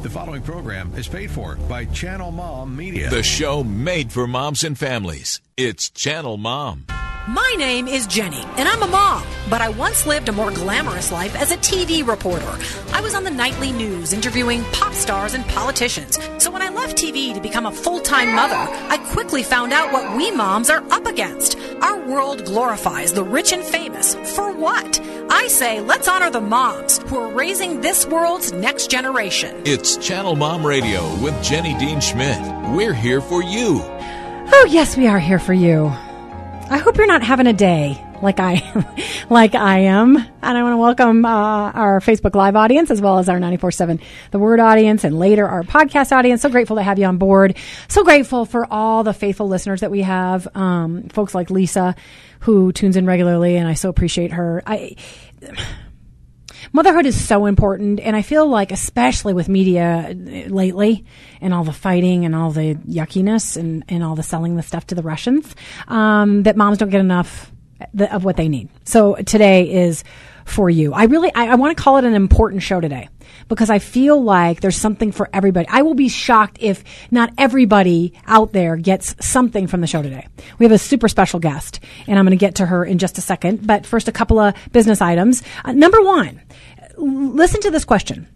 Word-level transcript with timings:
The 0.00 0.10
following 0.10 0.42
program 0.42 0.94
is 0.94 1.08
paid 1.08 1.28
for 1.28 1.56
by 1.56 1.84
Channel 1.86 2.30
Mom 2.30 2.76
Media. 2.76 3.10
The 3.10 3.24
show 3.24 3.64
made 3.64 4.12
for 4.12 4.28
moms 4.28 4.62
and 4.62 4.78
families. 4.78 5.40
It's 5.56 5.90
Channel 5.90 6.36
Mom. 6.36 6.84
My 7.26 7.54
name 7.58 7.88
is 7.88 8.06
Jenny, 8.06 8.42
and 8.56 8.68
I'm 8.68 8.82
a 8.82 8.86
mom, 8.86 9.22
but 9.50 9.60
I 9.60 9.68
once 9.68 10.06
lived 10.06 10.28
a 10.28 10.32
more 10.32 10.50
glamorous 10.50 11.10
life 11.10 11.34
as 11.34 11.50
a 11.50 11.56
TV 11.56 12.06
reporter. 12.06 12.56
I 12.92 13.00
was 13.00 13.14
on 13.14 13.24
the 13.24 13.30
nightly 13.30 13.72
news 13.72 14.12
interviewing 14.12 14.62
pop 14.72 14.94
stars 14.94 15.34
and 15.34 15.44
politicians. 15.48 16.16
So 16.38 16.50
when 16.50 16.62
I 16.62 16.70
left 16.70 16.96
TV 16.96 17.34
to 17.34 17.40
become 17.40 17.66
a 17.66 17.72
full 17.72 18.00
time 18.00 18.34
mother, 18.34 18.54
I 18.56 18.96
quickly 19.12 19.42
found 19.42 19.72
out 19.72 19.92
what 19.92 20.16
we 20.16 20.30
moms 20.30 20.70
are 20.70 20.82
up 20.92 21.06
against. 21.06 21.58
Our 21.82 22.08
world 22.08 22.46
glorifies 22.46 23.12
the 23.12 23.24
rich 23.24 23.52
and 23.52 23.64
famous. 23.64 24.14
For 24.36 24.52
what? 24.52 24.98
I 25.30 25.48
say 25.48 25.80
let's 25.80 26.08
honor 26.08 26.30
the 26.30 26.40
moms 26.40 26.98
who 26.98 27.16
are 27.18 27.32
raising 27.32 27.80
this 27.80 28.06
world's 28.06 28.52
next 28.52 28.90
generation. 28.90 29.62
It's 29.64 29.96
Channel 29.96 30.36
Mom 30.36 30.66
Radio 30.66 31.02
with 31.22 31.40
Jenny 31.42 31.76
Dean 31.78 32.00
Schmidt. 32.00 32.40
We're 32.74 32.94
here 32.94 33.20
for 33.20 33.42
you. 33.42 33.80
Oh, 34.50 34.66
yes, 34.70 34.96
we 34.96 35.06
are 35.06 35.18
here 35.18 35.38
for 35.38 35.52
you. 35.52 35.86
I 36.70 36.78
hope 36.78 36.96
you're 36.96 37.06
not 37.06 37.22
having 37.22 37.46
a 37.46 37.52
day 37.52 38.02
like 38.22 38.40
I 38.40 38.84
like 39.30 39.54
I 39.54 39.80
am. 39.80 40.16
And 40.16 40.58
I 40.58 40.62
want 40.62 40.72
to 40.72 40.78
welcome 40.78 41.24
uh, 41.24 41.72
our 41.72 42.00
Facebook 42.00 42.34
Live 42.34 42.56
audience 42.56 42.90
as 42.90 43.00
well 43.00 43.18
as 43.18 43.28
our 43.28 43.38
94.7 43.38 44.00
The 44.30 44.38
Word 44.38 44.60
audience 44.60 45.04
and 45.04 45.18
later 45.18 45.46
our 45.46 45.62
podcast 45.62 46.12
audience. 46.12 46.42
So 46.42 46.48
grateful 46.48 46.76
to 46.76 46.82
have 46.82 46.98
you 46.98 47.06
on 47.06 47.18
board. 47.18 47.56
So 47.88 48.04
grateful 48.04 48.44
for 48.44 48.66
all 48.72 49.04
the 49.04 49.12
faithful 49.12 49.48
listeners 49.48 49.80
that 49.80 49.90
we 49.90 50.02
have. 50.02 50.48
Um, 50.56 51.08
folks 51.08 51.34
like 51.34 51.50
Lisa 51.50 51.94
who 52.40 52.72
tunes 52.72 52.96
in 52.96 53.06
regularly 53.06 53.56
and 53.56 53.68
I 53.68 53.74
so 53.74 53.88
appreciate 53.88 54.32
her. 54.32 54.62
I 54.66 54.96
motherhood 56.72 57.06
is 57.06 57.26
so 57.26 57.46
important 57.46 58.00
and 58.00 58.16
i 58.16 58.20
feel 58.20 58.46
like 58.46 58.72
especially 58.72 59.32
with 59.32 59.48
media 59.48 60.14
lately 60.48 61.04
and 61.40 61.54
all 61.54 61.64
the 61.64 61.72
fighting 61.72 62.24
and 62.24 62.34
all 62.34 62.50
the 62.50 62.74
yuckiness 62.74 63.56
and, 63.56 63.84
and 63.88 64.02
all 64.02 64.14
the 64.14 64.22
selling 64.22 64.56
the 64.56 64.62
stuff 64.62 64.86
to 64.86 64.94
the 64.94 65.02
russians 65.02 65.54
um, 65.86 66.42
that 66.42 66.56
moms 66.56 66.78
don't 66.78 66.90
get 66.90 67.00
enough 67.00 67.52
of 68.10 68.24
what 68.24 68.36
they 68.36 68.48
need 68.48 68.68
so 68.84 69.14
today 69.16 69.70
is 69.70 70.04
for 70.44 70.68
you 70.68 70.92
i 70.92 71.04
really 71.04 71.32
i, 71.34 71.48
I 71.48 71.54
want 71.54 71.76
to 71.76 71.82
call 71.82 71.96
it 71.98 72.04
an 72.04 72.14
important 72.14 72.62
show 72.62 72.80
today 72.80 73.08
because 73.48 73.70
I 73.70 73.78
feel 73.78 74.22
like 74.22 74.60
there's 74.60 74.76
something 74.76 75.12
for 75.12 75.28
everybody. 75.32 75.66
I 75.68 75.82
will 75.82 75.94
be 75.94 76.08
shocked 76.08 76.58
if 76.60 76.84
not 77.10 77.32
everybody 77.38 78.12
out 78.26 78.52
there 78.52 78.76
gets 78.76 79.14
something 79.24 79.66
from 79.66 79.80
the 79.80 79.86
show 79.86 80.02
today. 80.02 80.26
We 80.58 80.64
have 80.64 80.72
a 80.72 80.78
super 80.78 81.08
special 81.08 81.40
guest, 81.40 81.80
and 82.06 82.18
I'm 82.18 82.24
going 82.24 82.38
to 82.38 82.40
get 82.40 82.56
to 82.56 82.66
her 82.66 82.84
in 82.84 82.98
just 82.98 83.18
a 83.18 83.20
second. 83.20 83.66
But 83.66 83.86
first, 83.86 84.08
a 84.08 84.12
couple 84.12 84.38
of 84.38 84.54
business 84.72 85.00
items. 85.00 85.42
Uh, 85.64 85.72
number 85.72 86.00
one, 86.02 86.40
listen 86.96 87.60
to 87.62 87.70
this 87.70 87.84
question. 87.84 88.28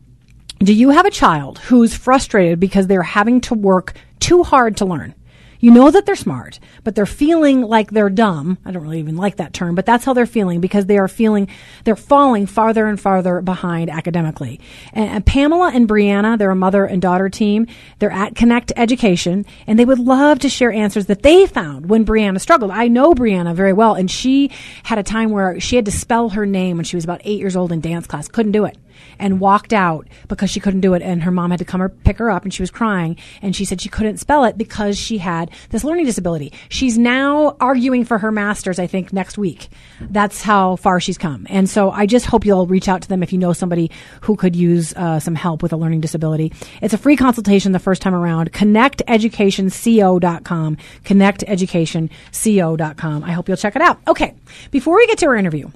Do 0.58 0.72
you 0.72 0.90
have 0.90 1.06
a 1.06 1.10
child 1.10 1.58
who's 1.58 1.94
frustrated 1.94 2.60
because 2.60 2.86
they're 2.86 3.02
having 3.02 3.40
to 3.42 3.54
work 3.54 3.94
too 4.20 4.42
hard 4.42 4.76
to 4.78 4.84
learn? 4.84 5.14
You 5.62 5.70
know 5.70 5.92
that 5.92 6.06
they're 6.06 6.16
smart, 6.16 6.58
but 6.82 6.96
they're 6.96 7.06
feeling 7.06 7.62
like 7.62 7.92
they're 7.92 8.10
dumb. 8.10 8.58
I 8.64 8.72
don't 8.72 8.82
really 8.82 8.98
even 8.98 9.16
like 9.16 9.36
that 9.36 9.52
term, 9.52 9.76
but 9.76 9.86
that's 9.86 10.04
how 10.04 10.12
they're 10.12 10.26
feeling 10.26 10.60
because 10.60 10.86
they 10.86 10.98
are 10.98 11.06
feeling, 11.06 11.46
they're 11.84 11.94
falling 11.94 12.46
farther 12.46 12.88
and 12.88 13.00
farther 13.00 13.40
behind 13.40 13.88
academically. 13.88 14.58
And, 14.92 15.08
and 15.08 15.24
Pamela 15.24 15.70
and 15.72 15.88
Brianna, 15.88 16.36
they're 16.36 16.50
a 16.50 16.56
mother 16.56 16.84
and 16.84 17.00
daughter 17.00 17.28
team. 17.28 17.68
They're 18.00 18.10
at 18.10 18.34
Connect 18.34 18.72
Education 18.74 19.46
and 19.68 19.78
they 19.78 19.84
would 19.84 20.00
love 20.00 20.40
to 20.40 20.48
share 20.48 20.72
answers 20.72 21.06
that 21.06 21.22
they 21.22 21.46
found 21.46 21.88
when 21.88 22.04
Brianna 22.04 22.40
struggled. 22.40 22.72
I 22.72 22.88
know 22.88 23.14
Brianna 23.14 23.54
very 23.54 23.72
well 23.72 23.94
and 23.94 24.10
she 24.10 24.50
had 24.82 24.98
a 24.98 25.04
time 25.04 25.30
where 25.30 25.60
she 25.60 25.76
had 25.76 25.84
to 25.84 25.92
spell 25.92 26.30
her 26.30 26.44
name 26.44 26.76
when 26.76 26.84
she 26.84 26.96
was 26.96 27.04
about 27.04 27.20
eight 27.22 27.38
years 27.38 27.54
old 27.54 27.70
in 27.70 27.80
dance 27.80 28.08
class. 28.08 28.26
Couldn't 28.26 28.50
do 28.50 28.64
it 28.64 28.76
and 29.18 29.40
walked 29.40 29.72
out 29.72 30.06
because 30.28 30.50
she 30.50 30.60
couldn't 30.60 30.80
do 30.80 30.92
it. 30.94 31.02
And 31.02 31.22
her 31.22 31.30
mom 31.30 31.50
had 31.50 31.58
to 31.58 31.64
come 31.64 31.82
or 31.82 31.88
pick 31.88 32.18
her 32.18 32.30
up 32.30 32.44
and 32.44 32.52
she 32.52 32.62
was 32.62 32.70
crying. 32.70 33.16
And 33.40 33.56
she 33.56 33.64
said 33.64 33.80
she 33.80 33.88
couldn't 33.88 34.18
spell 34.18 34.44
it 34.44 34.58
because 34.58 34.98
she 34.98 35.18
had 35.18 35.50
this 35.70 35.84
learning 35.84 36.06
disability. 36.06 36.52
She's 36.68 36.98
now 36.98 37.56
arguing 37.60 38.04
for 38.04 38.18
her 38.18 38.32
master's, 38.32 38.78
I 38.78 38.86
think, 38.86 39.12
next 39.12 39.38
week. 39.38 39.68
That's 40.00 40.42
how 40.42 40.76
far 40.76 41.00
she's 41.00 41.18
come. 41.18 41.46
And 41.48 41.68
so 41.68 41.90
I 41.90 42.06
just 42.06 42.26
hope 42.26 42.44
you'll 42.44 42.66
reach 42.66 42.88
out 42.88 43.02
to 43.02 43.08
them 43.08 43.22
if 43.22 43.32
you 43.32 43.38
know 43.38 43.52
somebody 43.52 43.90
who 44.22 44.34
could 44.36 44.56
use 44.56 44.94
uh, 44.94 45.20
some 45.20 45.34
help 45.34 45.62
with 45.62 45.72
a 45.72 45.76
learning 45.76 46.00
disability. 46.00 46.52
It's 46.80 46.94
a 46.94 46.98
free 46.98 47.16
consultation 47.16 47.72
the 47.72 47.78
first 47.78 48.02
time 48.02 48.14
around. 48.14 48.52
ConnectEducationCO.com. 48.52 50.76
ConnectEducationCO.com. 51.04 53.24
I 53.24 53.32
hope 53.32 53.48
you'll 53.48 53.56
check 53.56 53.76
it 53.76 53.82
out. 53.82 54.00
Okay. 54.06 54.34
Before 54.70 54.96
we 54.96 55.06
get 55.06 55.18
to 55.18 55.26
our 55.26 55.36
interview, 55.36 55.68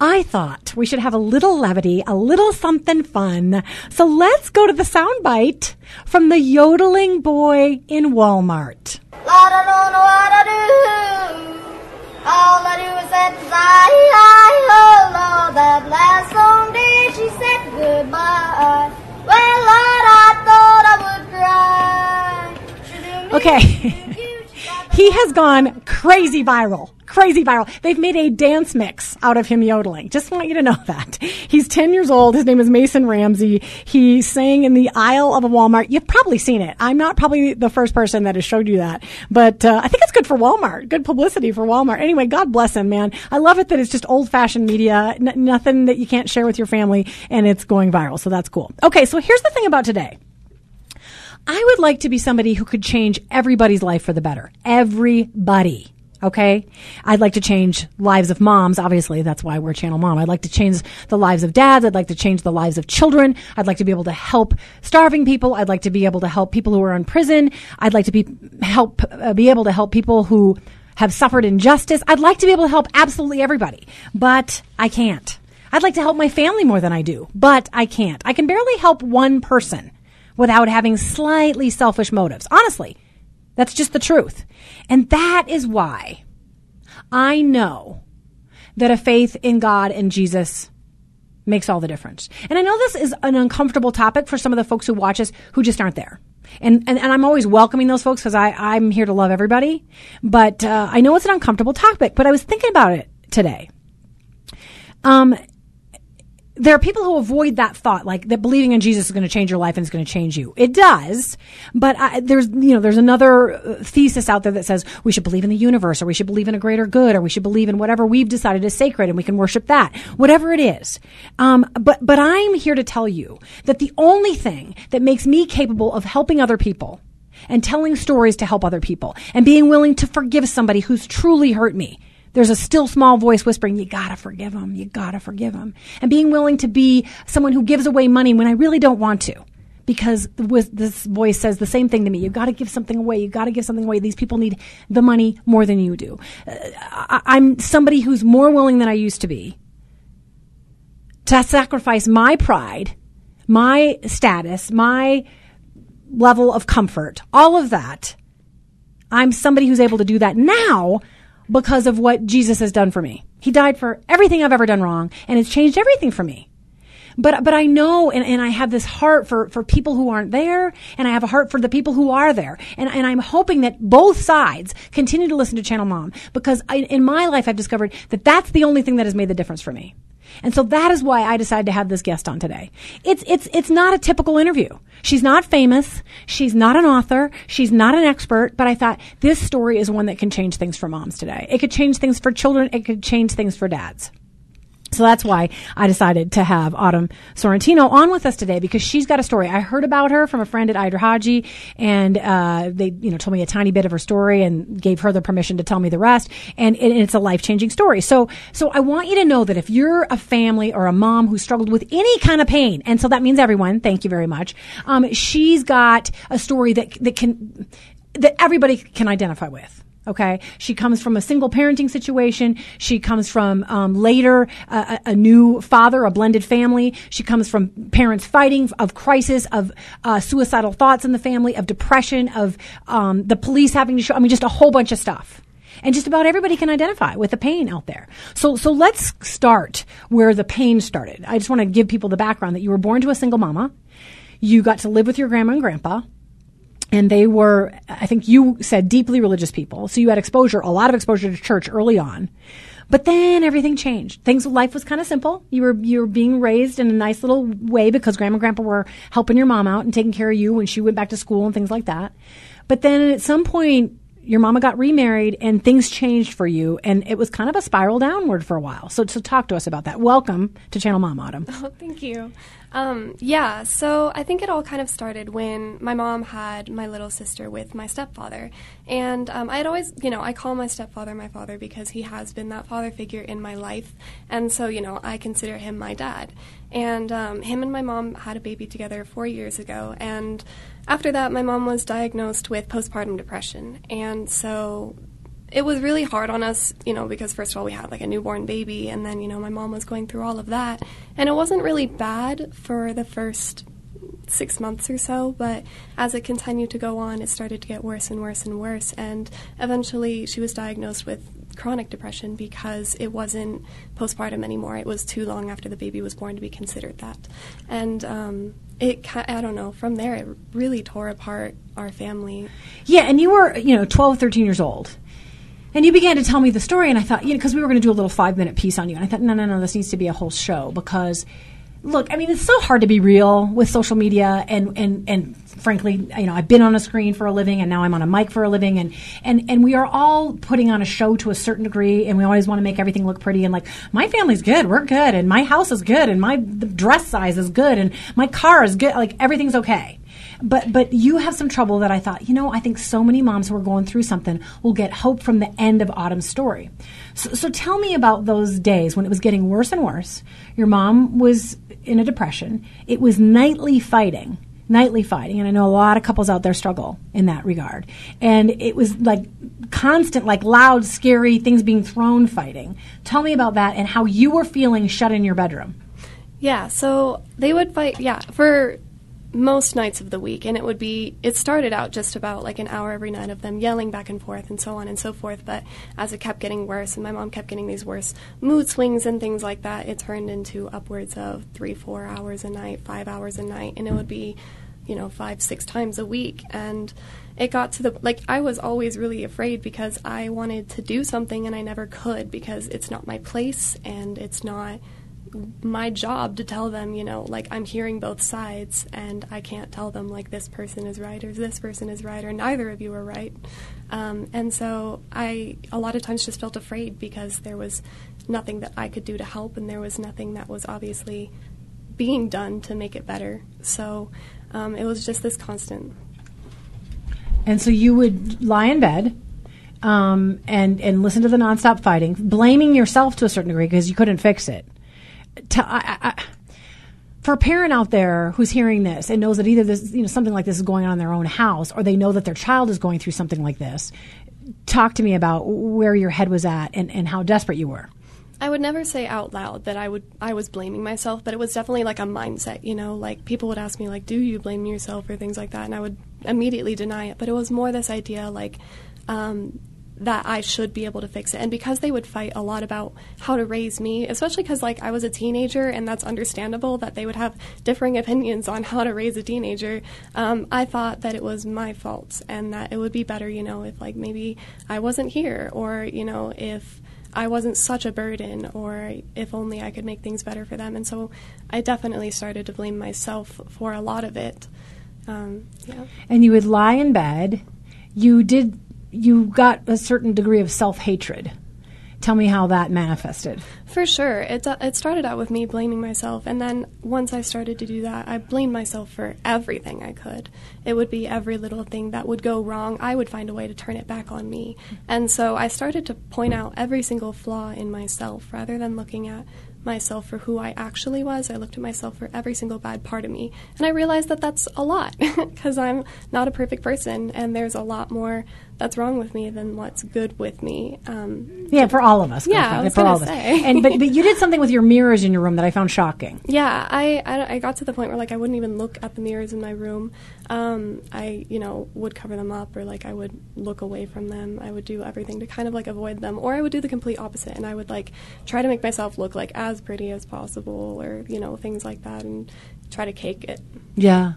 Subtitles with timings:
[0.00, 3.62] I thought we should have a little levity, a little something fun.
[3.90, 5.74] So let's go to the soundbite
[6.04, 9.00] from the yodeling boy in Walmart.
[9.12, 10.60] I don't know what I do.
[12.24, 13.34] All I do is I,
[14.12, 16.30] I, oh, that last
[17.14, 18.92] she said goodbye.
[19.26, 22.56] Well, Lord, I thought I would cry.
[23.36, 23.60] Okay.
[24.92, 27.68] he has gone crazy viral crazy viral.
[27.82, 30.08] They've made a dance mix out of him yodeling.
[30.08, 31.18] Just want you to know that.
[31.20, 32.34] He's 10 years old.
[32.34, 33.62] His name is Mason Ramsey.
[33.84, 35.86] He sang in the aisle of a Walmart.
[35.90, 36.76] You've probably seen it.
[36.78, 40.02] I'm not probably the first person that has showed you that, but uh, I think
[40.02, 40.88] it's good for Walmart.
[40.88, 42.00] Good publicity for Walmart.
[42.00, 43.12] Anyway, God bless him, man.
[43.30, 46.46] I love it that it's just old fashioned media, n- nothing that you can't share
[46.46, 48.18] with your family, and it's going viral.
[48.18, 48.70] So that's cool.
[48.82, 50.18] Okay, so here's the thing about today.
[51.46, 54.52] I would like to be somebody who could change everybody's life for the better.
[54.64, 55.92] Everybody.
[56.22, 56.66] Okay.
[57.04, 58.78] I'd like to change lives of moms.
[58.78, 60.18] Obviously, that's why we're Channel Mom.
[60.18, 61.84] I'd like to change the lives of dads.
[61.84, 63.36] I'd like to change the lives of children.
[63.56, 65.54] I'd like to be able to help starving people.
[65.54, 67.50] I'd like to be able to help people who are in prison.
[67.78, 68.26] I'd like to be
[68.60, 70.58] help uh, be able to help people who
[70.96, 72.02] have suffered injustice.
[72.06, 75.38] I'd like to be able to help absolutely everybody, but I can't.
[75.72, 78.20] I'd like to help my family more than I do, but I can't.
[78.26, 79.92] I can barely help one person
[80.36, 82.46] without having slightly selfish motives.
[82.50, 82.96] Honestly,
[83.54, 84.44] that's just the truth.
[84.88, 86.24] And that is why
[87.12, 88.04] I know
[88.76, 90.70] that a faith in God and Jesus
[91.46, 92.28] makes all the difference.
[92.48, 95.20] And I know this is an uncomfortable topic for some of the folks who watch
[95.20, 96.20] us who just aren't there.
[96.60, 99.84] And, and, and I'm always welcoming those folks because I'm here to love everybody.
[100.22, 103.70] But uh, I know it's an uncomfortable topic, but I was thinking about it today.
[105.04, 105.36] Um,
[106.60, 109.28] there are people who avoid that thought, like that believing in Jesus is going to
[109.28, 110.52] change your life and it's going to change you.
[110.56, 111.38] It does,
[111.74, 115.24] but I, there's you know there's another uh, thesis out there that says we should
[115.24, 117.42] believe in the universe, or we should believe in a greater good, or we should
[117.42, 121.00] believe in whatever we've decided is sacred, and we can worship that, whatever it is.
[121.38, 125.46] Um, but but I'm here to tell you that the only thing that makes me
[125.46, 127.00] capable of helping other people
[127.48, 131.52] and telling stories to help other people and being willing to forgive somebody who's truly
[131.52, 131.98] hurt me
[132.32, 134.74] there's a still small voice whispering, you gotta forgive him.
[134.74, 135.74] You gotta forgive him.
[136.00, 139.22] And being willing to be someone who gives away money when I really don't want
[139.22, 139.34] to.
[139.86, 142.18] Because this voice says the same thing to me.
[142.18, 143.18] You gotta give something away.
[143.18, 143.98] You gotta give something away.
[143.98, 146.18] These people need the money more than you do.
[146.46, 149.58] Uh, I'm somebody who's more willing than I used to be
[151.24, 152.94] to sacrifice my pride
[153.50, 155.24] my status, my
[156.08, 158.14] level of comfort, all of that.
[159.10, 161.00] I'm somebody who's able to do that now
[161.50, 163.24] because of what Jesus has done for me.
[163.40, 166.48] He died for everything I've ever done wrong and it's changed everything for me.
[167.18, 170.30] But, but I know and, and I have this heart for, for people who aren't
[170.30, 172.56] there and I have a heart for the people who are there.
[172.76, 176.78] And, and I'm hoping that both sides continue to listen to Channel Mom because I,
[176.78, 179.60] in my life I've discovered that that's the only thing that has made the difference
[179.60, 179.94] for me.
[180.42, 182.70] And so that is why I decided to have this guest on today.
[183.04, 184.68] It's, it's, it's not a typical interview.
[185.02, 186.02] She's not famous.
[186.26, 187.30] She's not an author.
[187.46, 190.76] She's not an expert, but I thought this story is one that can change things
[190.76, 191.46] for moms today.
[191.50, 192.68] It could change things for children.
[192.72, 194.10] It could change things for dads.
[194.92, 199.06] So that's why I decided to have Autumn Sorrentino on with us today because she's
[199.06, 199.48] got a story.
[199.48, 201.46] I heard about her from a friend at IDRA
[201.76, 205.00] and uh, they, you know, told me a tiny bit of her story and gave
[205.00, 206.28] her the permission to tell me the rest.
[206.56, 208.00] And, and it's a life changing story.
[208.00, 211.28] So, so I want you to know that if you're a family or a mom
[211.28, 214.26] who struggled with any kind of pain, and so that means everyone, thank you very
[214.26, 214.54] much.
[214.86, 217.66] Um, she's got a story that that can
[218.14, 219.84] that everybody can identify with.
[220.10, 220.40] Okay.
[220.58, 222.58] She comes from a single parenting situation.
[222.78, 226.94] She comes from um, later a, a, new father, a blended family.
[227.10, 229.70] She comes from parents fighting, of crisis, of
[230.02, 232.58] uh, suicidal thoughts in the family, of depression, of
[232.88, 234.14] um, the police having to show.
[234.14, 235.40] I mean, just a whole bunch of stuff.
[235.84, 238.08] And just about everybody can identify with the pain out there.
[238.34, 241.24] So, so let's start where the pain started.
[241.26, 243.38] I just want to give people the background that you were born to a single
[243.38, 243.70] mama.
[244.40, 246.02] You got to live with your grandma and grandpa
[246.92, 249.88] and they were, I think you said deeply religious people.
[249.88, 252.30] So you had exposure, a lot of exposure to church early on.
[252.88, 254.24] But then everything changed.
[254.24, 255.44] Things, life was kind of simple.
[255.50, 258.64] You were, you were being raised in a nice little way because grandma and grandpa
[258.64, 261.16] were helping your mom out and taking care of you when she went back to
[261.16, 262.12] school and things like that.
[262.66, 263.99] But then at some point,
[264.30, 267.60] your mama got remarried and things changed for you and it was kind of a
[267.60, 268.88] spiral downward for a while.
[268.88, 270.00] So, so talk to us about that.
[270.00, 271.46] Welcome to Channel Mom Autumn.
[271.62, 272.32] Oh, thank you.
[272.72, 276.86] Um, yeah, so I think it all kind of started when my mom had my
[276.86, 278.50] little sister with my stepfather.
[278.86, 282.02] And um, I had always, you know, I call my stepfather my father because he
[282.02, 283.92] has been that father figure in my life.
[284.30, 286.32] And so, you know, I consider him my dad.
[286.70, 289.96] And um, him and my mom had a baby together four years ago.
[289.98, 290.42] And
[290.88, 293.80] after that, my mom was diagnosed with postpartum depression.
[293.88, 294.96] And so
[295.52, 298.00] it was really hard on us, you know, because first of all, we had like
[298.00, 300.82] a newborn baby, and then, you know, my mom was going through all of that.
[301.16, 303.66] And it wasn't really bad for the first
[304.28, 305.64] six months or so, but
[305.98, 308.92] as it continued to go on, it started to get worse and worse and worse.
[308.92, 309.28] And
[309.58, 313.64] eventually, she was diagnosed with chronic depression because it wasn't
[313.96, 314.76] postpartum anymore.
[314.76, 317.18] It was too long after the baby was born to be considered that.
[317.68, 322.48] And um, it, I don't know, from there, it really tore apart our family.
[322.86, 324.96] Yeah, and you were, you know, 12, 13 years old.
[325.72, 327.60] And you began to tell me the story, and I thought, you know, because we
[327.60, 328.96] were going to do a little five minute piece on you.
[328.96, 331.26] And I thought, no, no, no, this needs to be a whole show because,
[331.82, 334.44] look, I mean, it's so hard to be real with social media.
[334.48, 337.70] And, and, and frankly, you know, I've been on a screen for a living and
[337.70, 338.78] now I'm on a mic for a living.
[338.78, 342.06] And, and, and we are all putting on a show to a certain degree.
[342.06, 343.44] And we always want to make everything look pretty.
[343.44, 344.66] And like, my family's good.
[344.66, 345.14] We're good.
[345.14, 346.08] And my house is good.
[346.08, 347.78] And my dress size is good.
[347.78, 348.94] And my car is good.
[348.94, 349.99] Like, everything's okay.
[350.42, 353.22] But but you have some trouble that I thought, you know, I think so many
[353.22, 356.70] moms who are going through something will get hope from the end of Autumn's story.
[357.14, 360.22] So, so tell me about those days when it was getting worse and worse.
[360.56, 362.66] Your mom was in a depression.
[362.86, 364.38] It was nightly fighting
[364.70, 367.84] nightly fighting and i know a lot of couples out there struggle in that regard
[368.20, 369.24] and it was like
[369.72, 374.30] constant like loud scary things being thrown fighting tell me about that and how you
[374.30, 375.74] were feeling shut in your bedroom
[376.38, 378.78] yeah so they would fight yeah for
[379.32, 382.58] most nights of the week and it would be it started out just about like
[382.58, 385.12] an hour every night of them yelling back and forth and so on and so
[385.12, 385.62] forth but
[385.96, 389.20] as it kept getting worse and my mom kept getting these worse mood swings and
[389.20, 393.38] things like that it turned into upwards of three four hours a night five hours
[393.38, 394.36] a night and it would be
[394.90, 396.42] you know five six times a week.
[396.50, 396.92] And
[397.36, 401.02] it got to the like i was always really afraid because i wanted to do
[401.02, 404.78] something and i never could because it's not my place and it's not
[405.62, 409.70] my job to tell them, you know, like I'm hearing both sides and I can't
[409.70, 412.80] tell them like this person is right or this person is right or neither of
[412.80, 413.34] you are right.
[413.90, 417.82] Um, and so I a lot of times just felt afraid because there was
[418.28, 421.30] nothing that I could do to help and there was nothing that was obviously
[421.96, 423.42] being done to make it better.
[423.62, 424.10] So
[424.52, 425.94] um, it was just this constant.
[427.46, 429.20] And so you would lie in bed
[429.82, 433.88] um, and and listen to the nonstop fighting, blaming yourself to a certain degree because
[433.88, 434.66] you couldn't fix it
[435.50, 436.24] to, I, I,
[437.22, 440.06] for a parent out there who's hearing this and knows that either this, you know,
[440.06, 442.34] something like this is going on in their own house or they know that their
[442.34, 443.92] child is going through something like this,
[444.66, 447.88] talk to me about where your head was at and, and how desperate you were.
[448.42, 451.38] I would never say out loud that I would I was blaming myself, but it
[451.38, 454.38] was definitely like a mindset, you know, like people would ask me like, "Do you
[454.38, 457.18] blame yourself?" or things like that, and I would immediately deny it.
[457.18, 458.56] But it was more this idea like
[459.08, 459.60] um,
[460.00, 461.38] that I should be able to fix it.
[461.38, 464.82] And because they would fight a lot about how to raise me, especially because like
[464.82, 468.82] I was a teenager, and that's understandable that they would have differing opinions on how
[468.82, 469.82] to raise a teenager.
[470.14, 473.42] Um, I thought that it was my fault, and that it would be better, you
[473.42, 474.38] know, if like maybe
[474.68, 476.80] I wasn't here, or you know, if
[477.12, 480.76] I wasn't such a burden, or if only I could make things better for them.
[480.76, 481.10] And so
[481.50, 484.46] I definitely started to blame myself for a lot of it.
[485.06, 485.84] Um, yeah.
[486.08, 487.42] And you would lie in bed.
[487.94, 488.58] You did.
[488.90, 491.32] You got a certain degree of self hatred.
[492.00, 493.42] Tell me how that manifested.
[493.66, 494.22] For sure.
[494.22, 497.66] It, uh, it started out with me blaming myself, and then once I started to
[497.66, 500.30] do that, I blamed myself for everything I could.
[500.64, 503.46] It would be every little thing that would go wrong, I would find a way
[503.46, 504.56] to turn it back on me.
[504.88, 509.06] And so I started to point out every single flaw in myself rather than looking
[509.06, 509.26] at
[509.62, 511.30] myself for who I actually was.
[511.30, 513.30] I looked at myself for every single bad part of me.
[513.58, 517.54] And I realized that that's a lot because I'm not a perfect person and there's
[517.54, 518.24] a lot more
[518.60, 520.78] that's wrong with me than what's good with me.
[520.86, 522.26] Um, Yeah, for all of us.
[522.26, 523.08] Yeah, I was for all of us.
[523.08, 525.70] And but, but you did something with your mirrors in your room that I found
[525.70, 526.20] shocking.
[526.26, 528.94] yeah, I, I, I got to the point where like I wouldn't even look at
[528.94, 529.92] the mirrors in my room.
[530.28, 534.08] Um, I you know would cover them up or like I would look away from
[534.08, 534.38] them.
[534.40, 536.68] I would do everything to kind of like avoid them, or I would do the
[536.68, 537.92] complete opposite and I would like
[538.26, 541.82] try to make myself look like as pretty as possible, or you know things like
[541.84, 542.30] that, and
[542.70, 543.40] try to cake it.
[543.74, 544.12] Yeah.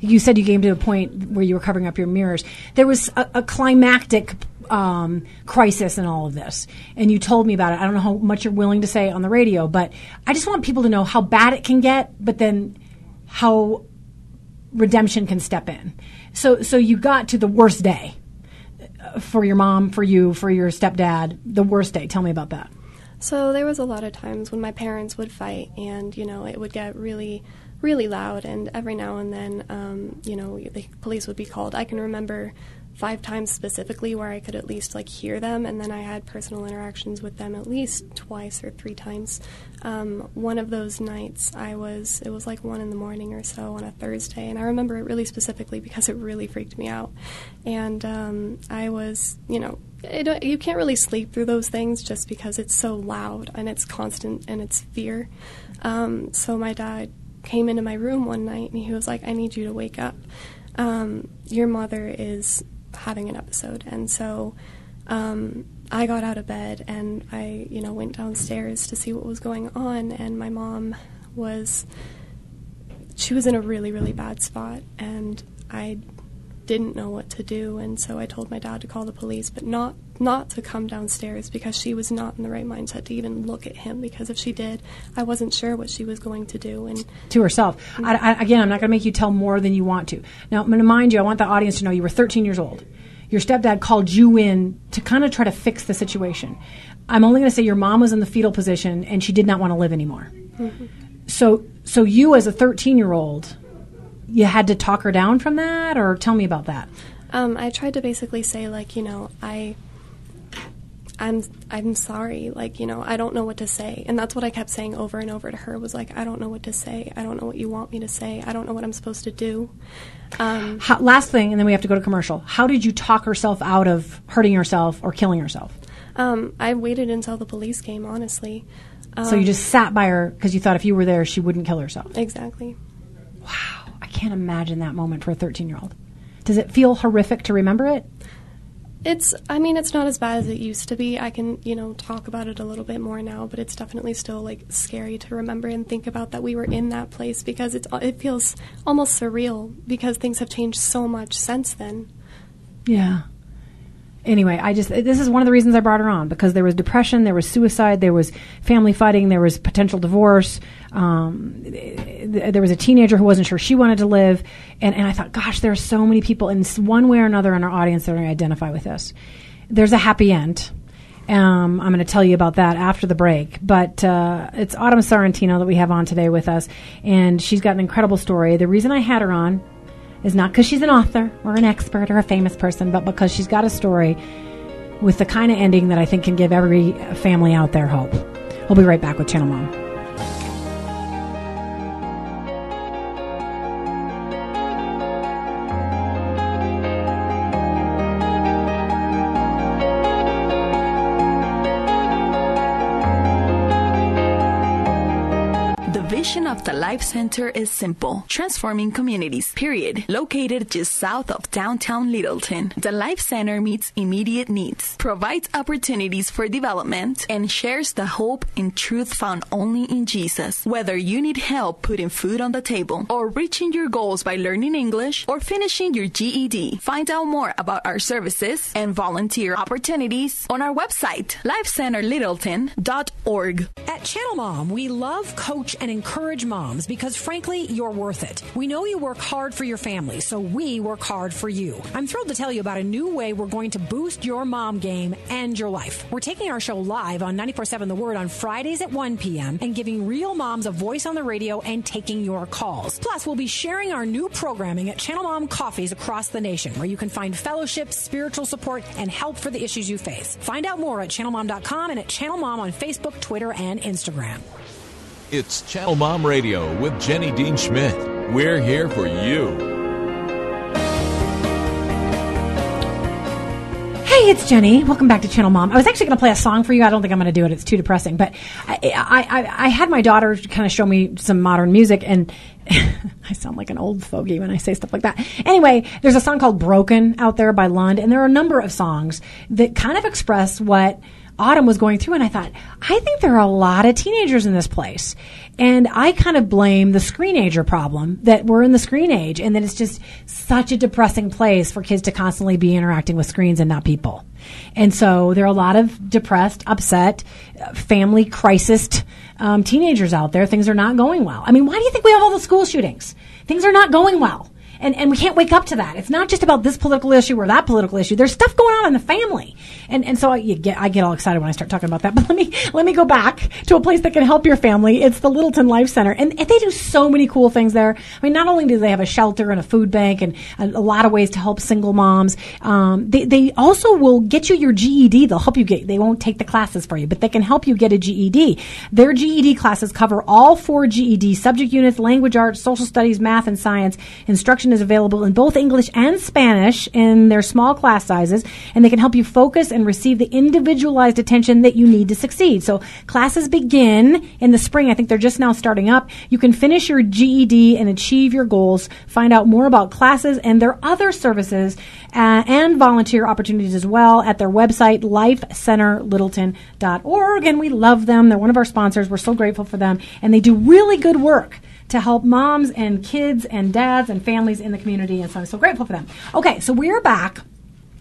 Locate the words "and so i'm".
375.22-375.46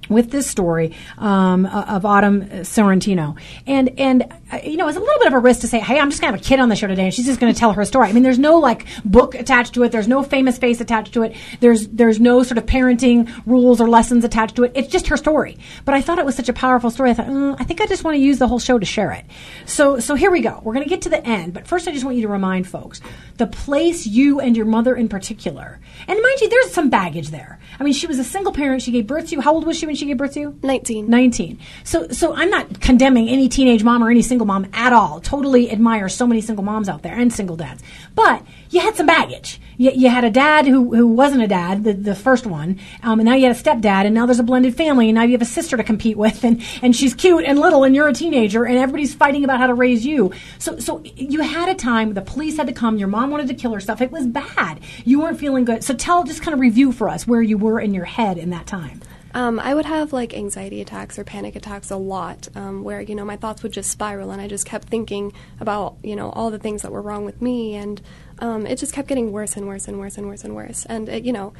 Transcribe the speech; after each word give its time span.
with 0.09 0.31
this 0.31 0.49
story 0.49 0.95
um, 1.17 1.65
of 1.65 2.05
Autumn 2.05 2.43
Sorrentino. 2.61 3.37
And, 3.65 3.97
and 3.99 4.31
you 4.63 4.77
know, 4.77 4.87
it's 4.87 4.97
a 4.97 5.01
little 5.01 5.19
bit 5.19 5.27
of 5.27 5.33
a 5.33 5.39
risk 5.39 5.61
to 5.61 5.67
say, 5.67 5.79
hey, 5.79 5.99
I'm 5.99 6.09
just 6.09 6.21
going 6.21 6.31
to 6.31 6.37
have 6.37 6.45
a 6.45 6.47
kid 6.47 6.59
on 6.59 6.69
the 6.69 6.75
show 6.75 6.87
today 6.87 7.05
and 7.05 7.13
she's 7.13 7.25
just 7.25 7.39
going 7.39 7.53
to 7.53 7.59
tell 7.59 7.73
her 7.73 7.85
story. 7.85 8.09
I 8.09 8.13
mean, 8.13 8.23
there's 8.23 8.39
no 8.39 8.57
like 8.57 8.85
book 9.05 9.35
attached 9.35 9.73
to 9.75 9.83
it. 9.83 9.91
There's 9.91 10.07
no 10.07 10.23
famous 10.23 10.57
face 10.57 10.81
attached 10.81 11.13
to 11.13 11.23
it. 11.23 11.35
There's, 11.59 11.87
there's 11.87 12.19
no 12.19 12.43
sort 12.43 12.57
of 12.57 12.65
parenting 12.65 13.31
rules 13.45 13.81
or 13.81 13.89
lessons 13.89 14.23
attached 14.23 14.55
to 14.57 14.63
it. 14.63 14.71
It's 14.75 14.87
just 14.87 15.07
her 15.07 15.17
story. 15.17 15.57
But 15.85 15.95
I 15.95 16.01
thought 16.01 16.19
it 16.19 16.25
was 16.25 16.35
such 16.35 16.49
a 16.49 16.53
powerful 16.53 16.89
story. 16.89 17.11
I 17.11 17.13
thought, 17.13 17.27
mm, 17.27 17.55
I 17.59 17.63
think 17.63 17.81
I 17.81 17.87
just 17.87 18.03
want 18.03 18.15
to 18.15 18.21
use 18.21 18.39
the 18.39 18.47
whole 18.47 18.59
show 18.59 18.79
to 18.79 18.85
share 18.85 19.11
it. 19.11 19.25
So, 19.65 19.99
so 19.99 20.15
here 20.15 20.31
we 20.31 20.41
go. 20.41 20.61
We're 20.63 20.73
going 20.73 20.85
to 20.85 20.89
get 20.89 21.03
to 21.03 21.09
the 21.09 21.25
end. 21.25 21.53
But 21.53 21.67
first, 21.67 21.87
I 21.87 21.91
just 21.91 22.05
want 22.05 22.17
you 22.17 22.23
to 22.23 22.27
remind 22.27 22.67
folks 22.67 23.01
the 23.37 23.47
place 23.47 24.05
you 24.05 24.39
and 24.39 24.55
your 24.55 24.65
mother 24.65 24.95
in 24.95 25.09
particular, 25.09 25.79
and 26.07 26.21
mind 26.21 26.41
you, 26.41 26.49
there's 26.49 26.71
some 26.71 26.89
baggage 26.89 27.29
there. 27.29 27.59
I 27.79 27.83
mean, 27.83 27.93
she 27.93 28.07
was 28.07 28.19
a 28.19 28.23
single 28.23 28.53
parent. 28.53 28.81
She 28.81 28.91
gave 28.91 29.07
birth 29.07 29.29
to 29.29 29.35
you. 29.35 29.41
How 29.41 29.53
old 29.53 29.65
was 29.65 29.77
she 29.77 29.85
when 29.85 29.95
she 29.95 30.05
gave 30.05 30.17
birth 30.17 30.33
to 30.33 30.39
you? 30.39 30.59
19. 30.63 31.09
19. 31.09 31.59
So, 31.83 32.07
so 32.09 32.33
I'm 32.33 32.49
not 32.49 32.79
condemning 32.79 33.29
any 33.29 33.49
teenage 33.49 33.83
mom 33.83 34.03
or 34.03 34.09
any 34.09 34.21
single 34.21 34.42
mom 34.45 34.67
at 34.73 34.93
all. 34.93 35.19
Totally 35.19 35.71
admire 35.71 36.09
so 36.09 36.27
many 36.27 36.41
single 36.41 36.63
moms 36.63 36.89
out 36.89 37.01
there 37.01 37.13
and 37.13 37.31
single 37.31 37.55
dads. 37.55 37.83
But 38.15 38.45
you 38.69 38.81
had 38.81 38.95
some 38.95 39.05
baggage. 39.05 39.59
You, 39.77 39.91
you 39.91 40.09
had 40.09 40.23
a 40.23 40.29
dad 40.29 40.65
who, 40.65 40.95
who 40.95 41.07
wasn't 41.07 41.43
a 41.43 41.47
dad, 41.47 41.83
the, 41.83 41.93
the 41.93 42.15
first 42.15 42.45
one, 42.45 42.79
um, 43.01 43.19
and 43.19 43.27
now 43.27 43.35
you 43.35 43.47
had 43.47 43.55
a 43.55 43.59
stepdad, 43.59 44.05
and 44.05 44.13
now 44.13 44.25
there's 44.25 44.39
a 44.39 44.43
blended 44.43 44.75
family, 44.75 45.09
and 45.09 45.15
now 45.15 45.23
you 45.23 45.31
have 45.31 45.41
a 45.41 45.45
sister 45.45 45.77
to 45.77 45.83
compete 45.83 46.17
with, 46.17 46.43
and, 46.43 46.63
and 46.81 46.95
she's 46.95 47.13
cute 47.13 47.43
and 47.45 47.59
little, 47.59 47.83
and 47.83 47.95
you're 47.95 48.07
a 48.07 48.13
teenager, 48.13 48.65
and 48.65 48.77
everybody's 48.77 49.15
fighting 49.15 49.43
about 49.43 49.59
how 49.59 49.67
to 49.67 49.73
raise 49.73 50.05
you. 50.05 50.31
So, 50.59 50.79
so 50.79 51.01
you 51.15 51.41
had 51.41 51.69
a 51.69 51.75
time, 51.75 52.13
the 52.13 52.21
police 52.21 52.57
had 52.57 52.67
to 52.67 52.73
come, 52.73 52.97
your 52.97 53.07
mom 53.07 53.31
wanted 53.31 53.47
to 53.47 53.53
kill 53.53 53.73
herself. 53.73 54.01
It 54.01 54.11
was 54.11 54.27
bad. 54.27 54.79
You 55.05 55.21
weren't 55.21 55.39
feeling 55.39 55.65
good. 55.65 55.83
So 55.83 55.93
tell, 55.93 56.23
just 56.23 56.41
kind 56.41 56.53
of 56.53 56.59
review 56.59 56.91
for 56.91 57.09
us 57.09 57.27
where 57.27 57.41
you 57.41 57.57
were 57.57 57.79
in 57.79 57.93
your 57.93 58.05
head 58.05 58.37
in 58.37 58.51
that 58.51 58.67
time. 58.67 59.01
Um, 59.33 59.59
I 59.59 59.73
would 59.73 59.85
have 59.85 60.13
like 60.13 60.33
anxiety 60.33 60.79
attacks 60.81 61.17
or 61.17 61.23
panic 61.23 61.55
attacks 61.55 61.89
a 61.89 61.97
lot, 61.97 62.47
um, 62.55 62.83
where 62.83 63.01
you 63.01 63.15
know 63.15 63.25
my 63.25 63.35
thoughts 63.35 63.63
would 63.63 63.71
just 63.71 63.89
spiral, 63.89 64.31
and 64.31 64.41
I 64.41 64.47
just 64.47 64.65
kept 64.65 64.89
thinking 64.89 65.33
about 65.59 65.97
you 66.03 66.15
know 66.15 66.29
all 66.29 66.51
the 66.51 66.59
things 66.59 66.83
that 66.83 66.91
were 66.91 67.01
wrong 67.01 67.25
with 67.25 67.41
me, 67.41 67.75
and 67.75 68.01
um, 68.39 68.65
it 68.67 68.77
just 68.77 68.93
kept 68.93 69.07
getting 69.07 69.31
worse 69.31 69.57
and 69.57 69.67
worse 69.67 69.87
and 69.87 69.97
worse 69.97 70.17
and 70.17 70.27
worse 70.27 70.43
and 70.43 70.55
worse. 70.55 70.85
And 70.85 71.09
it, 71.09 71.23
you 71.25 71.33
know, 71.33 71.53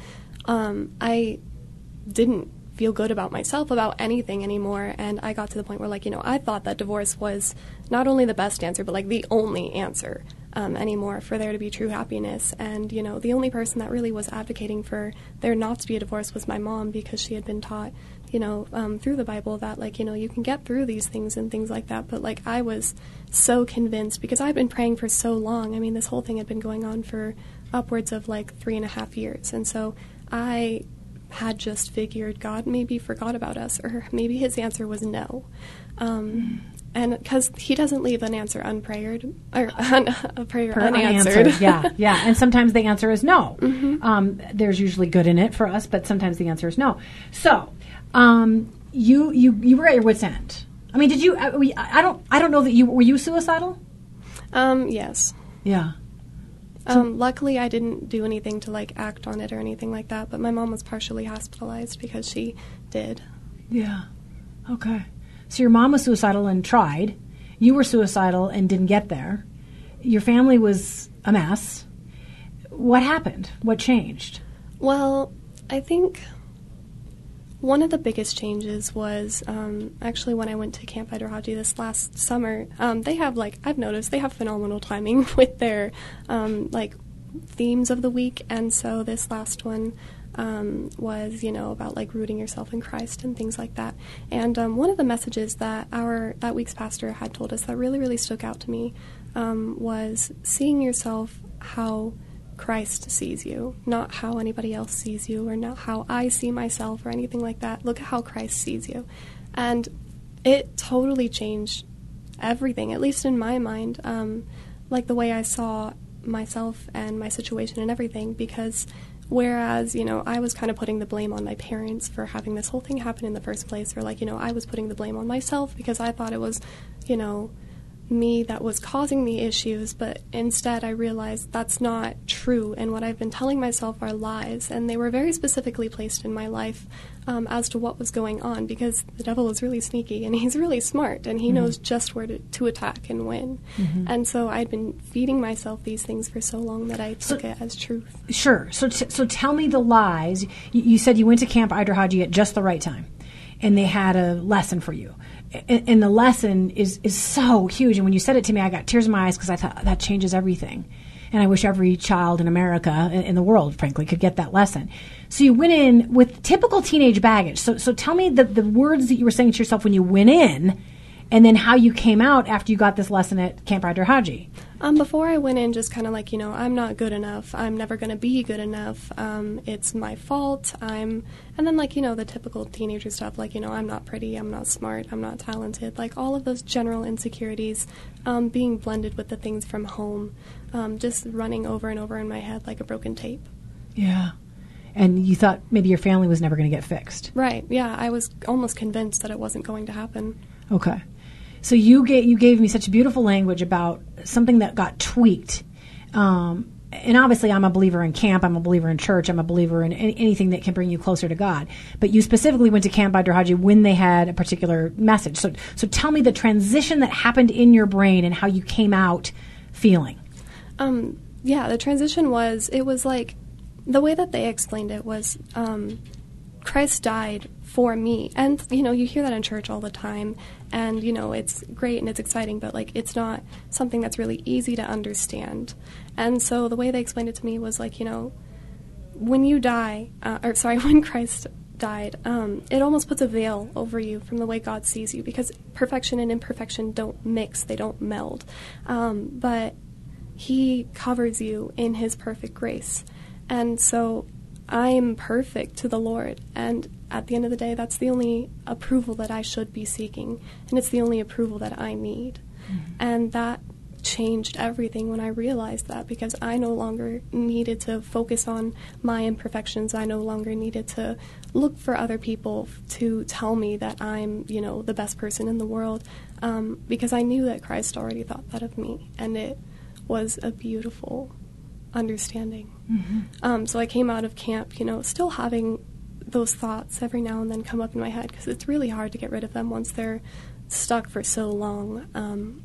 um, 0.44 0.92
I 1.00 1.40
didn't 2.06 2.50
feel 2.74 2.92
good 2.92 3.10
about 3.10 3.30
myself 3.32 3.70
about 3.70 4.00
anything 4.00 4.44
anymore, 4.44 4.94
and 4.96 5.18
I 5.20 5.32
got 5.32 5.50
to 5.50 5.58
the 5.58 5.64
point 5.64 5.80
where 5.80 5.88
like 5.88 6.04
you 6.04 6.12
know 6.12 6.22
I 6.24 6.38
thought 6.38 6.64
that 6.64 6.76
divorce 6.76 7.18
was 7.18 7.56
not 7.90 8.06
only 8.06 8.24
the 8.24 8.34
best 8.34 8.62
answer, 8.62 8.84
but 8.84 8.92
like 8.92 9.08
the 9.08 9.24
only 9.30 9.72
answer 9.72 10.24
um, 10.54 10.76
anymore 10.76 11.20
for 11.20 11.38
there 11.38 11.52
to 11.52 11.58
be 11.58 11.70
true 11.70 11.88
happiness. 11.88 12.54
And, 12.58 12.92
you 12.92 13.02
know, 13.02 13.18
the 13.18 13.32
only 13.32 13.50
person 13.50 13.78
that 13.80 13.90
really 13.90 14.12
was 14.12 14.28
advocating 14.28 14.82
for 14.82 15.12
there 15.40 15.54
not 15.54 15.80
to 15.80 15.86
be 15.86 15.96
a 15.96 16.00
divorce 16.00 16.34
was 16.34 16.48
my 16.48 16.58
mom 16.58 16.90
because 16.90 17.20
she 17.20 17.34
had 17.34 17.44
been 17.44 17.60
taught, 17.60 17.92
you 18.30 18.38
know, 18.38 18.66
um, 18.72 18.98
through 18.98 19.16
the 19.16 19.24
Bible 19.24 19.58
that, 19.58 19.78
like, 19.78 19.98
you 19.98 20.04
know, 20.04 20.14
you 20.14 20.28
can 20.28 20.42
get 20.42 20.64
through 20.64 20.86
these 20.86 21.08
things 21.08 21.36
and 21.36 21.50
things 21.50 21.70
like 21.70 21.88
that. 21.88 22.08
But, 22.08 22.22
like, 22.22 22.46
I 22.46 22.62
was 22.62 22.94
so 23.30 23.64
convinced 23.64 24.20
because 24.20 24.40
I'd 24.40 24.54
been 24.54 24.68
praying 24.68 24.96
for 24.96 25.08
so 25.08 25.34
long. 25.34 25.74
I 25.74 25.78
mean, 25.78 25.94
this 25.94 26.06
whole 26.06 26.22
thing 26.22 26.36
had 26.36 26.46
been 26.46 26.60
going 26.60 26.84
on 26.84 27.02
for 27.02 27.34
upwards 27.72 28.12
of 28.12 28.28
like 28.28 28.56
three 28.58 28.76
and 28.76 28.84
a 28.84 28.88
half 28.88 29.16
years. 29.16 29.52
And 29.52 29.66
so 29.66 29.94
I 30.30 30.84
had 31.28 31.58
just 31.58 31.90
figured 31.90 32.38
God 32.38 32.66
maybe 32.66 32.98
forgot 32.98 33.34
about 33.34 33.56
us, 33.56 33.80
or 33.82 34.06
maybe 34.12 34.38
his 34.38 34.56
answer 34.56 34.86
was 34.86 35.02
no. 35.02 35.44
Um, 35.98 36.60
and 36.94 37.18
because 37.18 37.50
he 37.56 37.74
doesn't 37.74 38.02
leave 38.02 38.22
an 38.22 38.34
answer 38.34 38.60
unprayed 38.60 39.34
or 39.52 39.70
un, 39.78 40.14
a 40.36 40.44
prayer 40.44 40.72
Per- 40.72 40.80
unanswered. 40.80 41.36
unanswered. 41.38 41.60
yeah, 41.60 41.90
yeah. 41.96 42.22
And 42.26 42.36
sometimes 42.36 42.72
the 42.72 42.84
answer 42.84 43.10
is 43.10 43.22
no. 43.24 43.56
Mm-hmm. 43.60 44.02
Um, 44.02 44.40
there's 44.52 44.78
usually 44.80 45.06
good 45.08 45.26
in 45.26 45.38
it 45.38 45.54
for 45.54 45.66
us, 45.66 45.86
but 45.86 46.06
sometimes 46.06 46.38
the 46.38 46.48
answer 46.48 46.68
is 46.68 46.78
no. 46.78 46.98
So, 47.32 47.72
um, 48.14 48.72
you 48.92 49.32
you 49.32 49.52
you 49.60 49.76
were 49.76 49.88
at 49.88 49.94
your 49.94 50.04
wits' 50.04 50.22
end. 50.22 50.64
I 50.92 50.98
mean, 50.98 51.08
did 51.08 51.22
you? 51.22 51.36
I, 51.36 51.50
we- 51.50 51.74
I 51.74 52.00
don't. 52.02 52.24
I 52.30 52.38
don't 52.38 52.50
know 52.52 52.62
that 52.62 52.72
you 52.72 52.86
were 52.86 53.02
you 53.02 53.18
suicidal. 53.18 53.78
um, 54.52 54.88
yes. 54.88 55.34
Yeah. 55.64 55.92
Um, 56.86 57.16
luckily, 57.18 57.58
I 57.58 57.68
didn't 57.68 58.10
do 58.10 58.24
anything 58.26 58.60
to 58.60 58.70
like 58.70 58.92
act 58.96 59.26
on 59.26 59.40
it 59.40 59.52
or 59.52 59.58
anything 59.58 59.90
like 59.90 60.08
that. 60.08 60.28
But 60.30 60.38
my 60.40 60.50
mom 60.50 60.70
was 60.70 60.82
partially 60.82 61.24
hospitalized 61.24 61.98
because 61.98 62.28
she 62.28 62.54
did. 62.90 63.22
Yeah. 63.70 64.02
Okay. 64.70 65.06
So 65.48 65.62
your 65.62 65.70
mom 65.70 65.92
was 65.92 66.02
suicidal 66.02 66.46
and 66.46 66.64
tried. 66.64 67.16
You 67.58 67.74
were 67.74 67.84
suicidal 67.84 68.48
and 68.48 68.68
didn't 68.68 68.86
get 68.86 69.08
there. 69.08 69.44
Your 70.02 70.20
family 70.20 70.58
was 70.58 71.08
a 71.24 71.32
mess. 71.32 71.86
What 72.70 73.02
happened? 73.02 73.50
What 73.62 73.78
changed? 73.78 74.40
Well, 74.78 75.32
I 75.70 75.80
think 75.80 76.20
one 77.64 77.80
of 77.80 77.88
the 77.88 77.96
biggest 77.96 78.36
changes 78.36 78.94
was 78.94 79.42
um, 79.46 79.96
actually 80.02 80.34
when 80.34 80.50
I 80.50 80.54
went 80.54 80.74
to 80.74 80.86
Camp 80.86 81.10
IdRaHaJe 81.10 81.54
this 81.54 81.78
last 81.78 82.18
summer. 82.18 82.66
Um, 82.78 83.02
they 83.02 83.14
have 83.14 83.38
like 83.38 83.58
I've 83.64 83.78
noticed 83.78 84.10
they 84.10 84.18
have 84.18 84.34
phenomenal 84.34 84.80
timing 84.80 85.26
with 85.36 85.58
their 85.58 85.92
um, 86.28 86.68
like 86.72 86.94
themes 87.46 87.90
of 87.90 88.02
the 88.02 88.10
week, 88.10 88.42
and 88.50 88.72
so 88.72 89.02
this 89.02 89.30
last 89.30 89.64
one 89.64 89.94
um, 90.36 90.90
was 90.98 91.42
you 91.42 91.52
know 91.52 91.70
about 91.70 91.96
like 91.96 92.14
rooting 92.14 92.38
yourself 92.38 92.72
in 92.72 92.80
Christ 92.80 93.24
and 93.24 93.36
things 93.36 93.58
like 93.58 93.74
that. 93.74 93.94
And 94.30 94.58
um, 94.58 94.76
one 94.76 94.90
of 94.90 94.96
the 94.96 95.04
messages 95.04 95.56
that 95.56 95.88
our 95.92 96.34
that 96.38 96.54
week's 96.54 96.74
pastor 96.74 97.12
had 97.12 97.34
told 97.34 97.52
us 97.52 97.62
that 97.62 97.76
really 97.76 97.98
really 97.98 98.16
stuck 98.16 98.44
out 98.44 98.60
to 98.60 98.70
me 98.70 98.94
um, 99.34 99.76
was 99.78 100.32
seeing 100.42 100.80
yourself 100.80 101.40
how 101.58 102.14
Christ 102.56 103.10
sees 103.10 103.44
you, 103.44 103.76
not 103.84 104.14
how 104.16 104.34
anybody 104.34 104.72
else 104.72 104.92
sees 104.92 105.28
you, 105.28 105.48
or 105.48 105.56
not 105.56 105.78
how 105.78 106.06
I 106.08 106.28
see 106.28 106.50
myself, 106.50 107.04
or 107.04 107.10
anything 107.10 107.40
like 107.40 107.60
that. 107.60 107.84
Look 107.84 108.00
at 108.00 108.06
how 108.06 108.22
Christ 108.22 108.58
sees 108.60 108.88
you. 108.88 109.06
And 109.54 109.88
it 110.44 110.76
totally 110.76 111.28
changed 111.28 111.86
everything, 112.40 112.92
at 112.92 113.00
least 113.00 113.24
in 113.24 113.38
my 113.38 113.58
mind, 113.58 114.00
um, 114.04 114.46
like 114.90 115.06
the 115.06 115.14
way 115.14 115.32
I 115.32 115.42
saw 115.42 115.92
myself 116.22 116.88
and 116.94 117.18
my 117.18 117.28
situation 117.28 117.80
and 117.80 117.90
everything, 117.90 118.34
because 118.34 118.86
whereas, 119.28 119.94
you 119.94 120.04
know, 120.04 120.22
I 120.26 120.40
was 120.40 120.54
kind 120.54 120.70
of 120.70 120.76
putting 120.76 120.98
the 120.98 121.06
blame 121.06 121.32
on 121.32 121.44
my 121.44 121.54
parents 121.56 122.08
for 122.08 122.26
having 122.26 122.54
this 122.54 122.68
whole 122.68 122.80
thing 122.80 122.98
happen 122.98 123.24
in 123.24 123.32
the 123.32 123.40
first 123.40 123.68
place, 123.68 123.96
or 123.96 124.02
like, 124.02 124.20
you 124.20 124.26
know, 124.26 124.38
I 124.38 124.52
was 124.52 124.66
putting 124.66 124.88
the 124.88 124.94
blame 124.94 125.16
on 125.16 125.26
myself 125.26 125.76
because 125.76 126.00
I 126.00 126.12
thought 126.12 126.32
it 126.32 126.40
was, 126.40 126.60
you 127.06 127.16
know, 127.16 127.50
me 128.10 128.42
that 128.42 128.62
was 128.62 128.78
causing 128.78 129.24
the 129.24 129.40
issues, 129.40 129.94
but 129.94 130.20
instead 130.32 130.84
I 130.84 130.90
realized 130.90 131.52
that's 131.52 131.80
not 131.80 132.16
true, 132.26 132.74
and 132.76 132.92
what 132.92 133.02
I've 133.02 133.18
been 133.18 133.30
telling 133.30 133.58
myself 133.58 134.02
are 134.02 134.12
lies, 134.12 134.70
and 134.70 134.90
they 134.90 134.96
were 134.96 135.10
very 135.10 135.32
specifically 135.32 135.88
placed 135.88 136.24
in 136.24 136.34
my 136.34 136.46
life 136.46 136.86
um, 137.26 137.46
as 137.48 137.68
to 137.70 137.78
what 137.78 137.98
was 137.98 138.10
going 138.10 138.42
on 138.42 138.66
because 138.66 139.04
the 139.16 139.22
devil 139.22 139.50
is 139.50 139.62
really 139.62 139.80
sneaky 139.80 140.24
and 140.24 140.34
he's 140.34 140.56
really 140.56 140.80
smart 140.80 141.26
and 141.26 141.40
he 141.40 141.48
mm-hmm. 141.48 141.56
knows 141.56 141.78
just 141.78 142.14
where 142.14 142.26
to, 142.26 142.38
to 142.38 142.66
attack 142.66 143.08
and 143.08 143.26
win. 143.26 143.58
Mm-hmm. 143.76 144.06
And 144.08 144.28
so 144.28 144.48
I'd 144.48 144.70
been 144.70 144.98
feeding 145.00 145.40
myself 145.40 145.82
these 145.84 146.02
things 146.02 146.28
for 146.28 146.40
so 146.40 146.58
long 146.58 146.88
that 146.88 147.00
I 147.00 147.14
took 147.14 147.40
so, 147.40 147.48
it 147.48 147.60
as 147.60 147.76
truth. 147.76 148.16
Sure. 148.30 148.68
So, 148.70 148.88
t- 148.88 149.08
so 149.08 149.26
tell 149.26 149.52
me 149.52 149.68
the 149.68 149.78
lies. 149.78 150.42
You, 150.42 150.50
you 150.72 150.98
said 150.98 151.18
you 151.18 151.26
went 151.26 151.40
to 151.40 151.46
Camp 151.46 151.72
IdRaHaJe 151.72 152.22
at 152.22 152.30
just 152.30 152.54
the 152.54 152.62
right 152.62 152.80
time, 152.80 153.06
and 153.60 153.76
they 153.76 153.84
had 153.84 154.16
a 154.16 154.34
lesson 154.34 154.80
for 154.80 154.92
you 154.92 155.14
and, 155.68 156.02
the 156.02 156.08
lesson 156.08 156.70
is 156.70 157.00
is 157.02 157.16
so 157.16 157.66
huge. 157.66 157.96
And 157.96 158.04
when 158.04 158.12
you 158.12 158.18
said 158.18 158.36
it 158.36 158.44
to 158.44 158.52
me, 158.52 158.60
I 158.60 158.70
got 158.70 158.86
tears 158.86 159.06
in 159.06 159.12
my 159.12 159.26
eyes 159.26 159.36
because 159.36 159.50
I 159.50 159.56
thought 159.56 159.84
that 159.84 160.00
changes 160.00 160.34
everything. 160.34 160.84
And 161.34 161.42
I 161.42 161.48
wish 161.48 161.64
every 161.64 161.96
child 161.96 162.40
in 162.40 162.46
America, 162.46 163.10
in 163.12 163.34
the 163.34 163.42
world, 163.42 163.76
frankly, 163.76 164.06
could 164.06 164.20
get 164.20 164.36
that 164.36 164.52
lesson. 164.52 164.88
So 165.28 165.42
you 165.42 165.52
went 165.52 165.72
in 165.72 166.12
with 166.12 166.40
typical 166.44 166.80
teenage 166.80 167.20
baggage. 167.20 167.58
So, 167.58 167.76
so 167.76 167.92
tell 167.92 168.14
me 168.14 168.28
the, 168.28 168.44
the 168.44 168.62
words 168.62 169.08
that 169.08 169.16
you 169.16 169.24
were 169.24 169.32
saying 169.32 169.50
to 169.50 169.58
yourself 169.58 169.82
when 169.82 169.92
you 169.92 170.04
went 170.04 170.30
in, 170.30 170.80
and 171.30 171.44
then 171.44 171.56
how 171.56 171.74
you 171.74 171.92
came 171.92 172.20
out 172.20 172.48
after 172.48 172.70
you 172.70 172.78
got 172.78 172.96
this 172.96 173.10
lesson 173.10 173.38
at 173.38 173.64
Camp 173.64 173.84
IdRaHaJe. 173.84 174.48
Um, 174.80 174.96
before 174.96 175.28
I 175.28 175.38
went 175.38 175.58
in, 175.58 175.72
just 175.72 175.90
kind 175.90 176.06
of 176.06 176.12
like, 176.12 176.30
you 176.30 176.36
know, 176.36 176.52
I'm 176.52 176.74
not 176.74 176.98
good 176.98 177.12
enough. 177.12 177.54
I'm 177.54 177.76
never 177.76 177.96
going 177.96 178.10
to 178.10 178.16
be 178.16 178.42
good 178.42 178.60
enough. 178.60 179.10
Um, 179.16 179.60
it's 179.64 179.94
my 179.94 180.14
fault. 180.14 180.74
I'm, 180.82 181.24
and 181.56 181.66
then 181.66 181.76
like, 181.76 181.96
you 181.96 182.02
know, 182.02 182.14
the 182.14 182.26
typical 182.26 182.66
teenager 182.66 183.08
stuff, 183.08 183.38
like, 183.38 183.54
you 183.54 183.62
know, 183.62 183.72
I'm 183.72 183.86
not 183.86 184.04
pretty, 184.04 184.36
I'm 184.36 184.50
not 184.50 184.66
smart, 184.66 185.06
I'm 185.10 185.22
not 185.22 185.38
talented. 185.38 185.96
Like 185.96 186.18
all 186.18 186.34
of 186.34 186.44
those 186.44 186.60
general 186.60 187.02
insecurities 187.04 187.86
um, 188.26 188.48
being 188.48 188.76
blended 188.76 189.16
with 189.16 189.28
the 189.28 189.36
things 189.36 189.64
from 189.64 189.86
home, 189.86 190.34
um, 190.74 190.98
just 190.98 191.24
running 191.30 191.66
over 191.66 191.88
and 191.88 191.98
over 191.98 192.18
in 192.18 192.28
my 192.28 192.40
head 192.40 192.66
like 192.66 192.80
a 192.80 192.84
broken 192.84 193.14
tape. 193.14 193.48
Yeah. 193.94 194.32
And 194.94 195.26
you 195.26 195.34
thought 195.34 195.60
maybe 195.70 195.88
your 195.88 195.98
family 195.98 196.28
was 196.28 196.42
never 196.42 196.56
going 196.56 196.70
to 196.70 196.76
get 196.76 196.84
fixed. 196.84 197.30
Right. 197.34 197.64
Yeah. 197.70 197.96
I 197.98 198.10
was 198.10 198.30
almost 198.46 198.76
convinced 198.76 199.22
that 199.22 199.30
it 199.30 199.38
wasn't 199.38 199.64
going 199.64 199.86
to 199.86 199.92
happen. 199.92 200.38
Okay. 200.70 201.02
So 201.64 201.74
you 201.74 202.04
gave 202.04 202.24
you 202.24 202.36
gave 202.36 202.60
me 202.60 202.68
such 202.68 202.90
beautiful 202.90 203.22
language 203.22 203.62
about 203.62 204.02
something 204.24 204.58
that 204.58 204.74
got 204.74 204.98
tweaked. 204.98 205.64
Um, 206.12 206.70
and 206.92 207.16
obviously, 207.16 207.50
I'm 207.50 207.64
a 207.64 207.70
believer 207.70 208.04
in 208.04 208.12
camp. 208.12 208.44
I'm 208.44 208.54
a 208.54 208.60
believer 208.60 208.90
in 208.90 208.98
church. 208.98 209.30
I'm 209.30 209.38
a 209.38 209.42
believer 209.42 209.82
in 209.82 209.94
any, 209.94 210.14
anything 210.18 210.50
that 210.50 210.62
can 210.62 210.74
bring 210.74 210.90
you 210.90 210.98
closer 210.98 211.26
to 211.26 211.34
God. 211.34 211.68
But 211.98 212.10
you 212.10 212.20
specifically 212.20 212.68
went 212.68 212.84
to 212.84 212.90
Camp 212.90 213.14
IdRaHaJe 213.14 213.58
when 213.58 213.82
they 213.82 213.94
had 213.94 214.28
a 214.28 214.34
particular 214.34 214.92
message. 214.96 215.38
So, 215.38 215.54
so 215.74 215.86
tell 215.88 216.10
me 216.10 216.20
the 216.20 216.32
transition 216.32 217.00
that 217.00 217.10
happened 217.10 217.50
in 217.50 217.72
your 217.72 217.86
brain 217.86 218.26
and 218.26 218.34
how 218.34 218.46
you 218.46 218.62
came 218.62 218.92
out 218.92 219.32
feeling. 219.72 220.20
Um, 220.78 221.18
yeah, 221.42 221.68
the 221.68 221.78
transition 221.78 222.30
was 222.30 222.68
it 222.68 222.82
was 222.82 223.06
like 223.06 223.36
the 223.86 224.02
way 224.02 224.14
that 224.14 224.32
they 224.32 224.48
explained 224.48 224.90
it 224.90 225.04
was 225.04 225.38
um, 225.54 225.98
Christ 226.62 227.02
died 227.02 227.48
for 227.74 227.96
me. 227.96 228.30
And, 228.36 228.64
you 228.70 228.84
know, 228.84 228.92
you 228.92 229.04
hear 229.04 229.24
that 229.24 229.32
in 229.32 229.42
church 229.42 229.68
all 229.68 229.80
the 229.80 229.90
time. 229.90 230.36
And, 230.70 231.02
you 231.02 231.12
know, 231.12 231.32
it's 231.32 231.64
great 231.74 231.98
and 231.98 232.08
it's 232.08 232.20
exciting, 232.20 232.60
but, 232.60 232.72
like, 232.72 232.92
it's 232.94 233.16
not 233.16 233.42
something 233.68 234.00
that's 234.00 234.16
really 234.16 234.42
easy 234.44 234.76
to 234.76 234.82
understand. 234.82 235.74
And 236.16 236.40
so 236.40 236.68
the 236.68 236.76
way 236.76 236.92
they 236.92 237.00
explained 237.00 237.28
it 237.28 237.34
to 237.34 237.44
me 237.44 237.58
was, 237.58 237.80
like, 237.80 237.98
you 237.98 238.04
know, 238.04 238.32
when 239.14 239.44
you 239.44 239.58
die, 239.58 240.10
uh, 240.22 240.38
or 240.44 240.54
sorry, 240.54 240.78
when 240.86 241.02
Christ 241.02 241.48
died, 241.76 242.14
um, 242.24 242.62
it 242.70 242.80
almost 242.80 243.08
puts 243.08 243.20
a 243.20 243.26
veil 243.26 243.68
over 243.74 243.98
you 243.98 244.20
from 244.20 244.38
the 244.38 244.46
way 244.46 244.60
God 244.60 244.86
sees 244.86 245.12
you 245.12 245.24
because 245.24 245.50
perfection 245.72 246.20
and 246.20 246.30
imperfection 246.30 246.92
don't 246.92 247.26
mix, 247.26 247.64
they 247.64 247.74
don't 247.74 248.00
meld. 248.00 248.44
Um, 248.86 249.30
but 249.32 249.74
He 250.36 250.86
covers 250.94 251.40
you 251.40 251.72
in 251.76 251.94
His 251.94 252.14
perfect 252.14 252.54
grace. 252.54 253.04
And 253.48 253.80
so 253.80 254.26
I'm 254.68 255.16
perfect 255.16 255.76
to 255.78 255.88
the 255.88 255.98
Lord. 255.98 256.40
And 256.54 256.88
at 257.14 257.28
the 257.28 257.36
end 257.36 257.44
of 257.44 257.50
the 257.52 257.56
day, 257.56 257.74
that's 257.74 257.96
the 257.96 258.10
only 258.10 258.50
approval 258.66 259.14
that 259.14 259.30
I 259.30 259.40
should 259.40 259.72
be 259.72 259.84
seeking. 259.84 260.40
And 260.68 260.76
it's 260.76 260.88
the 260.88 261.00
only 261.00 261.20
approval 261.20 261.60
that 261.60 261.80
I 261.80 261.94
need. 261.94 262.40
Mm-hmm. 262.66 262.92
And 262.98 263.32
that 263.32 263.60
changed 264.02 264.56
everything 264.58 265.08
when 265.08 265.20
I 265.20 265.28
realized 265.28 265.86
that 265.86 266.08
because 266.08 266.34
I 266.42 266.58
no 266.58 266.74
longer 266.74 267.22
needed 267.32 267.80
to 267.82 268.02
focus 268.02 268.48
on 268.48 268.74
my 269.00 269.24
imperfections. 269.24 269.94
I 269.94 270.06
no 270.06 270.18
longer 270.18 270.56
needed 270.56 270.88
to 270.88 271.16
look 271.52 271.78
for 271.78 271.96
other 271.96 272.18
people 272.18 272.68
to 272.90 273.24
tell 273.24 273.54
me 273.54 273.76
that 273.76 274.02
I'm, 274.02 274.44
you 274.48 274.60
know, 274.60 274.82
the 274.82 274.92
best 274.92 275.16
person 275.16 275.46
in 275.46 275.58
the 275.58 275.66
world 275.66 276.02
um, 276.42 276.82
because 276.88 277.12
I 277.12 277.22
knew 277.22 277.44
that 277.46 277.62
Christ 277.62 277.96
already 277.96 278.24
thought 278.24 278.50
that 278.50 278.62
of 278.62 278.76
me. 278.76 279.08
And 279.18 279.36
it 279.36 279.56
was 280.08 280.38
a 280.42 280.50
beautiful 280.50 281.30
understanding. 281.94 282.72
Mm-hmm. 282.90 283.20
Um, 283.42 283.66
so 283.66 283.78
I 283.78 283.86
came 283.86 284.10
out 284.10 284.24
of 284.24 284.34
camp, 284.34 284.80
you 284.80 284.84
know, 284.84 285.00
still 285.00 285.30
having 285.30 285.78
those 286.34 286.54
thoughts 286.54 287.00
every 287.00 287.22
now 287.22 287.40
and 287.40 287.50
then 287.50 287.62
come 287.62 287.80
up 287.80 287.94
in 287.94 288.00
my 288.00 288.10
head 288.10 288.28
because 288.28 288.46
it's 288.46 288.68
really 288.68 288.90
hard 288.90 289.12
to 289.12 289.18
get 289.18 289.30
rid 289.30 289.44
of 289.44 289.54
them 289.54 289.70
once 289.70 289.92
they're 289.92 290.20
stuck 290.68 291.08
for 291.08 291.22
so 291.22 291.48
long. 291.48 292.08
Um, 292.14 292.64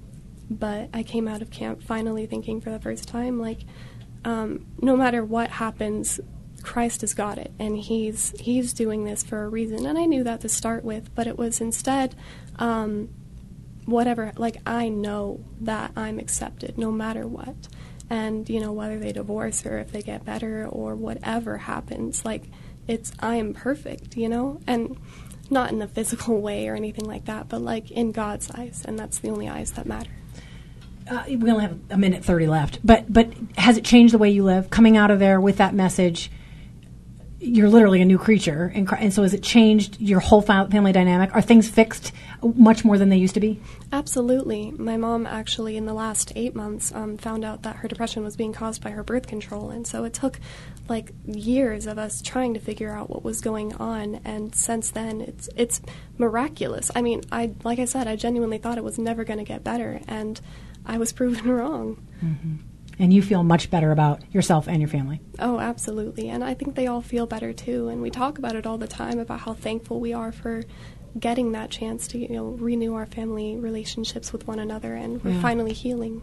but 0.49 0.89
I 0.93 1.03
came 1.03 1.27
out 1.27 1.41
of 1.41 1.51
camp 1.51 1.83
finally 1.83 2.25
thinking 2.25 2.59
for 2.59 2.71
the 2.71 2.79
first 2.79 3.07
time, 3.07 3.39
like, 3.39 3.59
um, 4.25 4.65
no 4.81 4.97
matter 4.97 5.23
what 5.23 5.51
happens, 5.51 6.19
Christ 6.63 7.01
has 7.01 7.13
got 7.13 7.37
it, 7.37 7.53
and 7.59 7.77
He's 7.77 8.33
He's 8.39 8.73
doing 8.73 9.05
this 9.05 9.23
for 9.23 9.43
a 9.43 9.47
reason. 9.47 9.85
And 9.85 9.97
I 9.97 10.05
knew 10.05 10.25
that 10.25 10.41
to 10.41 10.49
start 10.49 10.83
with, 10.83 11.13
but 11.15 11.27
it 11.27 11.37
was 11.37 11.61
instead. 11.61 12.15
Um, 12.57 13.09
whatever 13.85 14.31
like 14.37 14.57
i 14.67 14.87
know 14.87 15.43
that 15.61 15.91
i'm 15.95 16.19
accepted 16.19 16.77
no 16.77 16.91
matter 16.91 17.25
what 17.25 17.67
and 18.09 18.47
you 18.47 18.59
know 18.59 18.71
whether 18.71 18.99
they 18.99 19.11
divorce 19.11 19.65
or 19.65 19.79
if 19.79 19.91
they 19.91 20.01
get 20.01 20.23
better 20.23 20.67
or 20.67 20.95
whatever 20.95 21.57
happens 21.57 22.23
like 22.23 22.43
it's 22.89 23.11
i 23.19 23.35
am 23.35 23.53
perfect 23.53 24.17
you 24.17 24.27
know? 24.27 24.59
And 24.67 24.97
not 25.51 25.71
in 25.71 25.81
a 25.81 25.87
physical 25.87 26.41
way 26.41 26.67
or 26.67 26.75
anything 26.75 27.05
like 27.05 27.25
that 27.25 27.49
but 27.49 27.61
like 27.61 27.89
in 27.91 28.11
god's 28.11 28.51
eyes 28.51 28.83
and 28.85 28.99
that's 28.99 29.19
the 29.19 29.29
only 29.29 29.49
eyes 29.49 29.71
that 29.73 29.85
matter. 29.85 30.11
Uh, 31.09 31.23
we 31.27 31.49
only 31.49 31.63
have 31.63 31.79
a 31.89 31.97
minute 31.97 32.23
30 32.23 32.47
left 32.47 32.79
but 32.83 33.11
but 33.11 33.31
has 33.57 33.77
it 33.77 33.83
changed 33.83 34.13
the 34.13 34.17
way 34.17 34.29
you 34.29 34.43
live 34.43 34.69
coming 34.69 34.95
out 34.95 35.09
of 35.09 35.19
there 35.19 35.39
with 35.41 35.57
that 35.57 35.73
message 35.73 36.29
you're 37.41 37.69
literally 37.69 38.01
a 38.01 38.05
new 38.05 38.17
creature, 38.17 38.71
and, 38.75 38.91
and 38.99 39.13
so 39.13 39.23
has 39.23 39.33
it 39.33 39.41
changed 39.41 39.99
your 40.01 40.19
whole 40.19 40.41
family 40.41 40.91
dynamic? 40.91 41.33
Are 41.33 41.41
things 41.41 41.69
fixed 41.69 42.11
much 42.43 42.83
more 42.83 42.97
than 42.97 43.07
they 43.09 43.17
used 43.17 43.33
to 43.35 43.39
be? 43.39 43.61
Absolutely. 43.93 44.71
My 44.71 44.97
mom 44.97 45.25
actually, 45.25 45.77
in 45.77 45.85
the 45.85 45.93
last 45.93 46.33
eight 46.35 46.53
months, 46.53 46.93
um, 46.93 47.17
found 47.17 47.45
out 47.45 47.63
that 47.63 47.77
her 47.77 47.87
depression 47.87 48.23
was 48.23 48.35
being 48.35 48.51
caused 48.51 48.83
by 48.83 48.89
her 48.89 49.03
birth 49.03 49.27
control, 49.27 49.69
and 49.69 49.87
so 49.87 50.03
it 50.03 50.13
took 50.13 50.39
like 50.89 51.11
years 51.25 51.85
of 51.85 51.97
us 51.97 52.21
trying 52.21 52.53
to 52.55 52.59
figure 52.59 52.91
out 52.91 53.09
what 53.09 53.23
was 53.23 53.39
going 53.39 53.73
on. 53.75 54.19
And 54.25 54.53
since 54.53 54.91
then, 54.91 55.21
it's 55.21 55.47
it's 55.55 55.81
miraculous. 56.17 56.91
I 56.93 57.01
mean, 57.01 57.21
I 57.31 57.53
like 57.63 57.79
I 57.79 57.85
said, 57.85 58.07
I 58.07 58.17
genuinely 58.17 58.57
thought 58.57 58.77
it 58.77 58.83
was 58.83 58.99
never 58.99 59.23
going 59.23 59.39
to 59.39 59.45
get 59.45 59.63
better, 59.63 60.01
and 60.07 60.41
I 60.85 60.97
was 60.97 61.13
proven 61.19 61.49
wrong. 61.49 62.05
Mm-hmm. 62.21 62.55
And 62.99 63.13
you 63.13 63.21
feel 63.21 63.43
much 63.43 63.71
better 63.71 63.91
about 63.91 64.21
yourself 64.33 64.67
and 64.67 64.79
your 64.81 64.89
family. 64.89 65.21
Oh, 65.39 65.59
absolutely. 65.59 66.29
And 66.29 66.43
I 66.43 66.53
think 66.53 66.75
they 66.75 66.85
all 66.87 67.01
feel 67.01 67.25
better 67.25 67.53
too. 67.53 67.87
And 67.87 68.01
we 68.01 68.09
talk 68.11 68.37
about 68.37 68.55
it 68.55 68.67
all 68.67 68.77
the 68.77 68.87
time 68.87 69.17
about 69.19 69.39
how 69.41 69.53
thankful 69.53 69.99
we 70.01 70.11
are 70.13 70.31
for 70.33 70.63
getting 71.17 71.53
that 71.53 71.69
chance 71.71 72.07
to, 72.09 72.17
you 72.19 72.29
know, 72.29 72.45
renew 72.45 72.93
our 72.93 73.05
family 73.05 73.55
relationships 73.57 74.31
with 74.31 74.45
one 74.47 74.59
another 74.59 74.93
and 74.93 75.23
we're 75.23 75.31
Yeah. 75.31 75.41
finally 75.41 75.73
healing. 75.73 76.21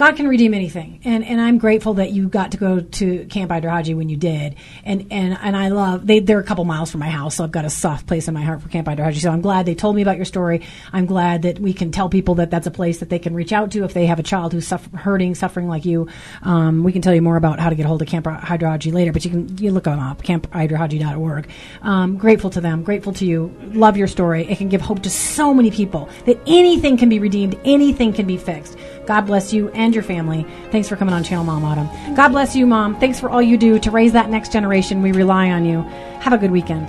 God 0.00 0.16
can 0.16 0.28
redeem 0.28 0.54
anything, 0.54 0.98
and 1.04 1.22
and 1.22 1.38
I'm 1.38 1.58
grateful 1.58 1.92
that 1.94 2.10
you 2.10 2.26
got 2.26 2.52
to 2.52 2.56
go 2.56 2.80
to 2.80 3.26
Camp 3.26 3.50
IdRaHaJe 3.50 3.94
when 3.94 4.08
you 4.08 4.16
did, 4.16 4.56
and 4.82 5.06
and 5.10 5.36
and 5.38 5.54
I 5.54 5.68
love 5.68 6.06
they 6.06 6.20
they're 6.20 6.40
a 6.40 6.42
couple 6.42 6.64
miles 6.64 6.90
from 6.90 7.00
my 7.00 7.10
house, 7.10 7.34
so 7.34 7.44
I've 7.44 7.52
got 7.52 7.66
a 7.66 7.70
soft 7.70 8.06
place 8.06 8.26
in 8.26 8.32
my 8.32 8.40
heart 8.40 8.62
for 8.62 8.70
Camp 8.70 8.88
IdRaHaJe. 8.88 9.20
So 9.20 9.30
I'm 9.30 9.42
glad 9.42 9.66
they 9.66 9.74
told 9.74 9.94
me 9.94 10.00
about 10.00 10.16
your 10.16 10.24
story. 10.24 10.62
I'm 10.90 11.04
glad 11.04 11.42
that 11.42 11.58
we 11.58 11.74
can 11.74 11.92
tell 11.92 12.08
people 12.08 12.36
that 12.36 12.50
that's 12.50 12.66
a 12.66 12.70
place 12.70 13.00
that 13.00 13.10
they 13.10 13.18
can 13.18 13.34
reach 13.34 13.52
out 13.52 13.72
to 13.72 13.84
if 13.84 13.92
they 13.92 14.06
have 14.06 14.18
a 14.18 14.22
child 14.22 14.54
who's 14.54 14.66
suffer, 14.66 14.96
hurting, 14.96 15.34
suffering 15.34 15.68
like 15.68 15.84
you. 15.84 16.08
Um, 16.40 16.82
we 16.82 16.92
can 16.92 17.02
tell 17.02 17.14
you 17.14 17.20
more 17.20 17.36
about 17.36 17.60
how 17.60 17.68
to 17.68 17.74
get 17.74 17.84
a 17.84 17.88
hold 17.88 18.00
of 18.00 18.08
Camp 18.08 18.24
IdRaHaJe 18.24 18.94
later, 18.94 19.12
but 19.12 19.26
you 19.26 19.30
can 19.30 19.58
you 19.58 19.70
look 19.70 19.84
them 19.84 20.00
up, 20.00 20.22
campidrahaje.org. 20.22 21.50
Um, 21.82 22.16
grateful 22.16 22.48
to 22.48 22.62
them, 22.62 22.84
grateful 22.84 23.12
to 23.12 23.26
you. 23.26 23.54
Love 23.74 23.98
your 23.98 24.08
story. 24.08 24.50
It 24.50 24.56
can 24.56 24.70
give 24.70 24.80
hope 24.80 25.02
to 25.02 25.10
so 25.10 25.52
many 25.52 25.70
people 25.70 26.08
that 26.24 26.40
anything 26.46 26.96
can 26.96 27.10
be 27.10 27.18
redeemed, 27.18 27.60
anything 27.66 28.14
can 28.14 28.26
be 28.26 28.38
fixed. 28.38 28.78
God 29.10 29.26
bless 29.26 29.52
you 29.52 29.70
and 29.70 29.92
your 29.92 30.04
family. 30.04 30.46
Thanks 30.70 30.88
for 30.88 30.94
coming 30.94 31.12
on 31.12 31.24
Channel 31.24 31.42
Mom 31.42 31.64
Autumn. 31.64 31.88
God 32.14 32.28
bless 32.28 32.54
you, 32.54 32.64
Mom. 32.64 32.94
Thanks 33.00 33.18
for 33.18 33.28
all 33.28 33.42
you 33.42 33.58
do 33.58 33.76
to 33.80 33.90
raise 33.90 34.12
that 34.12 34.30
next 34.30 34.52
generation. 34.52 35.02
We 35.02 35.10
rely 35.10 35.50
on 35.50 35.64
you. 35.64 35.82
Have 36.20 36.32
a 36.32 36.38
good 36.38 36.52
weekend. 36.52 36.88